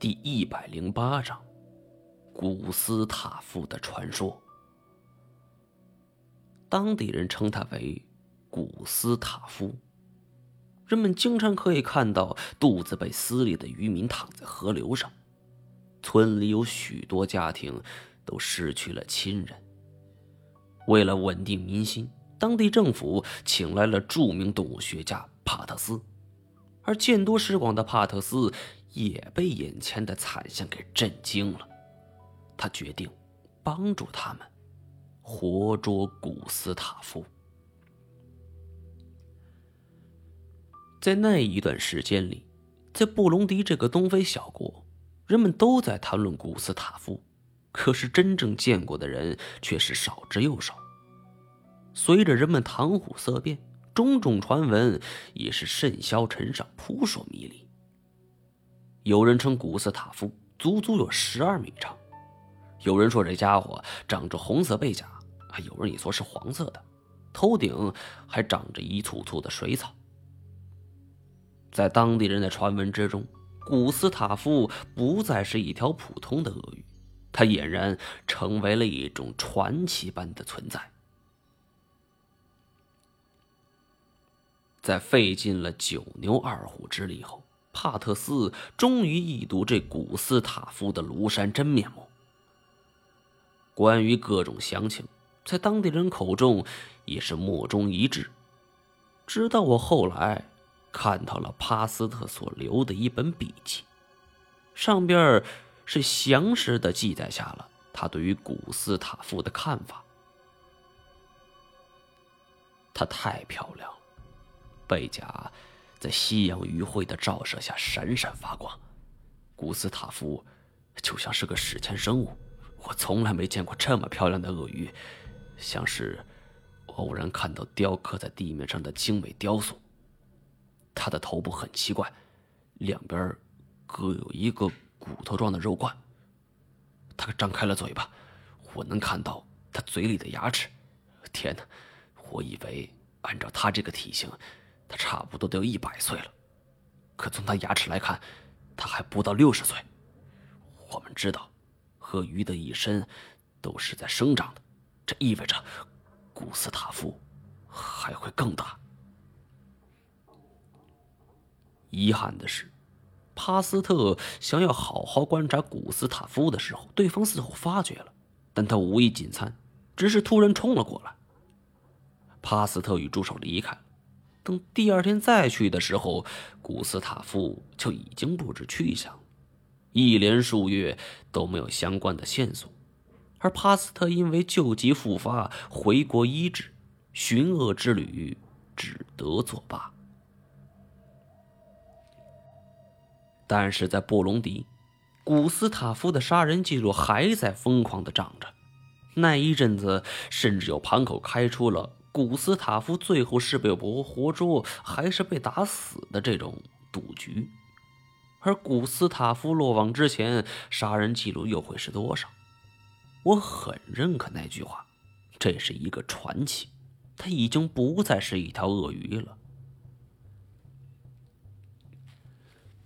[0.00, 1.36] 第一百零八章：
[2.32, 4.40] 古斯塔夫的传说。
[6.68, 8.00] 当地人称他为
[8.48, 9.74] 古斯塔夫。
[10.86, 15.10] 人们经常可以看到肚子被撕裂的渔民躺在河流上。
[16.00, 17.82] 村里有许多家庭
[18.24, 19.60] 都失去了亲人。
[20.86, 22.08] 为了稳定民心，
[22.38, 26.00] 当地政府请来了著名动物学家帕特斯，
[26.88, 28.50] 而见多识广的帕特斯。
[28.94, 31.68] 也被眼前的惨象给震惊了，
[32.56, 33.08] 他决定
[33.62, 34.40] 帮助他们
[35.20, 37.22] 活捉古斯塔夫。
[41.00, 42.46] 在那一段时间里，
[42.94, 44.86] 在布隆迪这个东非小国，
[45.26, 47.22] 人们都在谈论古斯塔夫，
[47.70, 50.76] 可是真正见过的人却是少之又少。
[51.92, 53.58] 随着人们谈虎色变，
[53.98, 55.00] 种种传闻
[55.34, 57.68] 也是甚嚣尘上，扑朔迷离。
[59.02, 61.96] 有人称古斯塔夫足足有十二米长，
[62.84, 65.08] 有人说这家伙长着红色背甲，
[65.50, 66.80] 还有人也说是黄色的，
[67.32, 67.92] 头顶
[68.24, 69.92] 还长着一簇簇的水草。
[71.72, 73.26] 在当地人的传闻之中，
[73.66, 76.84] 古斯塔夫不再是一条普通的鳄鱼，
[77.32, 80.80] 它俨然成为了一种传奇般的存在。
[84.82, 87.42] 在费尽了九牛二虎之力后。
[87.70, 92.08] 帕特斯终于一睹这古斯塔夫的庐山真面目。
[93.72, 95.06] 关于各种详情，
[95.44, 96.64] 在当地人口中
[97.04, 98.30] 也是莫衷一是。
[99.28, 100.48] 直到我后来
[100.90, 103.84] 看到了帕斯特所留的一本笔记，
[104.74, 105.44] 上边
[105.84, 110.02] 是详实的记载下了他对于古斯塔夫的看法。
[112.92, 113.88] 她太漂亮，
[114.88, 115.52] 背甲。
[116.00, 118.78] 在夕阳余晖的照射下闪闪发光，
[119.56, 120.44] 古斯塔夫
[121.02, 122.36] 就像是个史前生物。
[122.84, 124.88] 我从来没见过这么漂亮的鳄鱼，
[125.56, 126.24] 像是
[126.86, 129.76] 偶然看到雕刻在地面上的精美雕塑。
[130.94, 132.12] 它的头部很奇怪，
[132.74, 133.34] 两边
[133.84, 134.70] 各有一个
[135.00, 135.96] 骨头状的肉冠。
[137.16, 138.08] 它张开了嘴巴，
[138.72, 140.68] 我能看到它嘴里的牙齿。
[141.32, 141.64] 天哪，
[142.30, 142.88] 我以为
[143.22, 144.30] 按照它这个体型。
[144.88, 146.32] 他差不多都有一百岁了，
[147.14, 148.18] 可从他牙齿来看，
[148.74, 149.76] 他还不到六十岁。
[150.90, 151.50] 我们知道，
[152.00, 153.06] 鳄鱼的一生
[153.60, 154.62] 都是在生长的，
[155.04, 155.62] 这意味着
[156.32, 157.20] 古斯塔夫
[157.68, 158.78] 还会更大。
[161.90, 162.72] 遗憾的是，
[163.34, 168.12] 帕斯特想要好好观察古斯塔夫的时候，对方似乎发觉了，
[168.54, 169.54] 但他无意进餐，
[169.96, 171.14] 只是突然冲了过来。
[172.40, 173.80] 帕斯特与助手离开了。
[174.48, 176.24] 等第二天再去的时候，
[176.62, 179.20] 古斯塔夫就已经不知去向，
[179.92, 180.96] 一连数月
[181.30, 182.72] 都没有相关的线索，
[183.40, 186.72] 而帕斯特因为旧疾复发回国医治，
[187.12, 188.38] 寻恶之旅
[188.74, 189.92] 只得作罢。
[193.46, 194.64] 但是在布隆迪，
[195.24, 198.48] 古斯塔夫的杀人记录还在疯狂的涨着，
[199.16, 201.97] 那一阵子甚至有盘口开出了。
[202.10, 206.60] 古斯塔夫最后是被活活捉，还是被打死的这种
[206.90, 207.48] 赌局？
[208.40, 212.28] 而古斯塔夫落网之前，杀人记录又会是多少？
[213.24, 214.86] 我很认可那句话，
[215.38, 216.68] 这是一个传奇，
[217.16, 219.36] 他已经不再是一条鳄鱼了。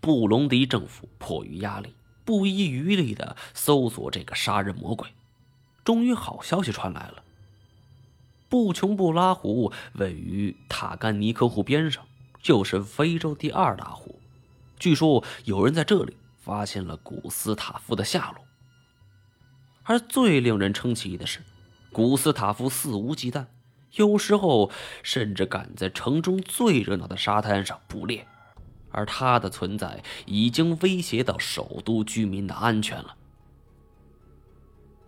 [0.00, 1.94] 布隆迪政府迫于压力，
[2.25, 5.09] 不遗余力的搜索这个杀人魔鬼，
[5.84, 7.22] 终于好消息传来了。
[8.52, 12.04] 布琼布拉湖位于塔甘尼克湖边上，
[12.42, 14.20] 就是非洲第二大湖。
[14.78, 18.44] 据说有人在这里发现了古斯塔夫的下落。
[19.84, 21.40] 而最令人称奇的是，
[21.92, 23.46] 古斯塔夫肆无忌惮，
[23.94, 24.70] 有时候
[25.02, 28.28] 甚至敢在城中最热闹的沙滩上捕猎，
[28.90, 33.16] 而他的存在已经威胁到首都居民的安全了。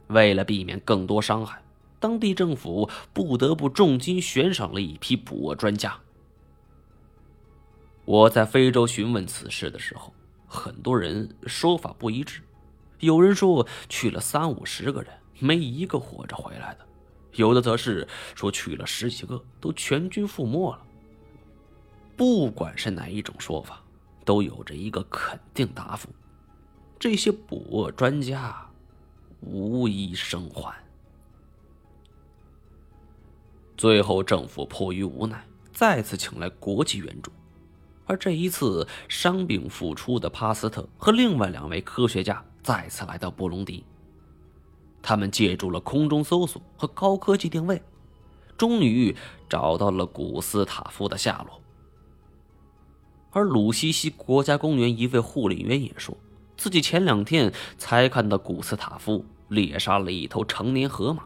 [0.06, 1.60] 为了避免更多伤害。
[2.04, 5.98] 当地政府不得不重金悬赏了一批捕获专家。
[8.04, 10.12] 我在非洲询问此事的时候，
[10.46, 12.42] 很多人说法不一致，
[13.00, 16.84] 有人说去了三五十个人，没一个活着回来的；
[17.36, 20.82] 有的则是说去了十几个，都全军覆没了。
[22.18, 23.82] 不管是哪一种说法，
[24.26, 26.10] 都有着一个肯定答复：
[26.98, 28.70] 这些捕获专家
[29.40, 30.83] 无一生还。
[33.76, 37.30] 最后，政府迫于无奈，再次请来国际援助。
[38.06, 43.82] 而这一次伤病复出的帕斯特和另外两位科学家再次来到布隆迪。
[45.02, 47.82] 他们借助了空中搜索和高科技定位，
[48.56, 49.16] 终于
[49.48, 51.60] 找到了古斯塔夫的下落。
[53.32, 56.16] 而鲁西西国家公园一位护林员也说，
[56.56, 61.24] 自己前两天才看到古斯塔夫猎杀了一头成年河马。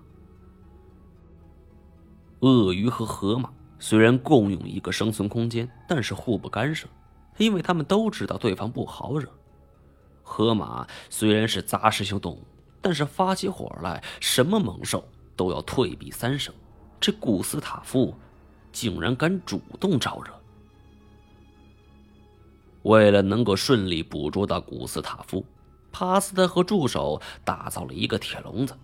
[2.40, 6.86] 鳄鱼和河马虽然共用一个生存空间，但是互不干涉，
[7.36, 9.28] 因为他们都知道对方不好惹。
[10.22, 12.42] 河马虽然是杂食性动物。
[12.80, 15.04] 但是发起火来，什么猛兽
[15.34, 16.54] 都要退避三舍。
[17.00, 18.14] 这古斯塔夫
[18.70, 20.32] 竟然敢主动招惹。
[22.84, 25.44] 为了能够顺利捕捉到古斯塔夫，
[25.90, 28.78] 帕斯特和助手打造了一个铁笼子。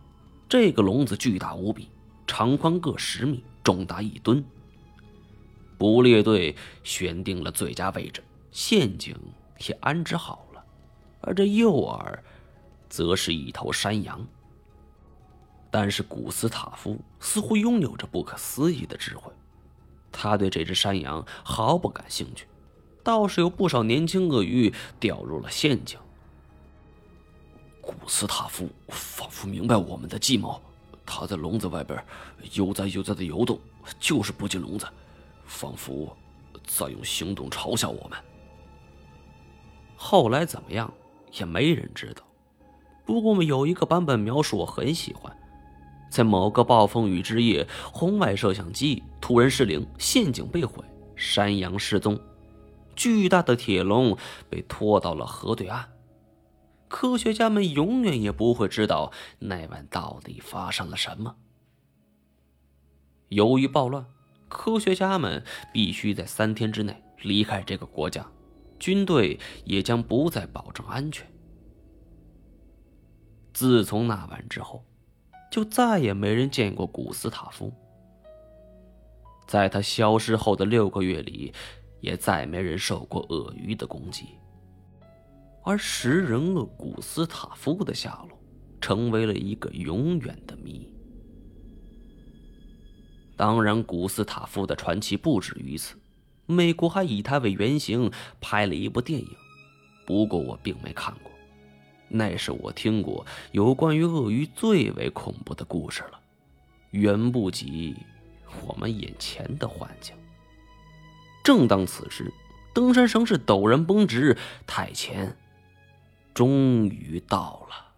[0.48, 1.88] 这个笼子巨大无比，
[2.26, 4.44] 长宽各十米，重达一吨。
[5.76, 9.16] 捕猎队选定了最佳位置，陷阱
[9.66, 10.64] 也安置好了，
[11.20, 12.18] 而这诱饵。
[12.86, 14.24] 则是一头山羊。
[15.68, 19.32] 但是古斯塔夫似乎拥有着不可思议的智慧，
[20.12, 22.46] 他对这只山羊毫不感兴趣，
[23.02, 25.98] 倒是有不少年轻鳄鱼掉入了陷阱。
[27.80, 30.62] 古斯塔夫仿佛明白我们的计谋，
[31.06, 32.02] 他在笼子外边
[32.54, 33.58] 悠哉悠哉的游动，
[34.00, 34.86] 就是不进笼子，
[35.44, 36.16] 仿佛
[36.66, 38.18] 在用行动嘲笑我们。
[39.96, 40.92] 后来怎么样，
[41.32, 42.22] 也没人知道。
[43.04, 45.34] 不过，有一个版本描述我很喜欢：
[46.10, 50.82] 在某个暴风雨之夜，红外摄像机突然失灵，陷阱被毁，
[51.14, 52.18] 山羊失踪，
[52.96, 54.16] 巨大的铁笼
[54.48, 55.86] 被拖到了河对岸。
[56.94, 61.34] 科学家们永远也不会知道那晚到底发生了什么。
[63.30, 64.06] 由于暴乱，
[64.48, 65.42] 科学家们
[65.72, 68.24] 必须在三天之内离开这个国家，
[68.78, 71.26] 军队也将不再保证安全。
[73.52, 74.84] 自从那晚之后，
[75.50, 77.72] 就再也没人见过古斯塔夫。
[79.48, 81.52] 在他消失后的六个月里，
[82.00, 84.28] 也再没人受过鳄鱼的攻击。
[85.64, 88.38] 而食人鳄古斯塔夫的下落，
[88.80, 90.86] 成为了一个永远的谜。
[93.34, 95.96] 当然，古斯塔夫的传奇不止于此，
[96.46, 99.28] 美国还以他为原型拍了一部电影，
[100.06, 101.32] 不过我并没看过。
[102.08, 106.20] 那是我听过有关于鳄鱼最为恐怖的故事了，
[106.90, 107.96] 远不及
[108.66, 110.14] 我们眼前的幻境。
[111.42, 112.30] 正当此时，
[112.74, 115.34] 登山绳是陡然绷直，太前
[116.34, 117.93] 终于到了。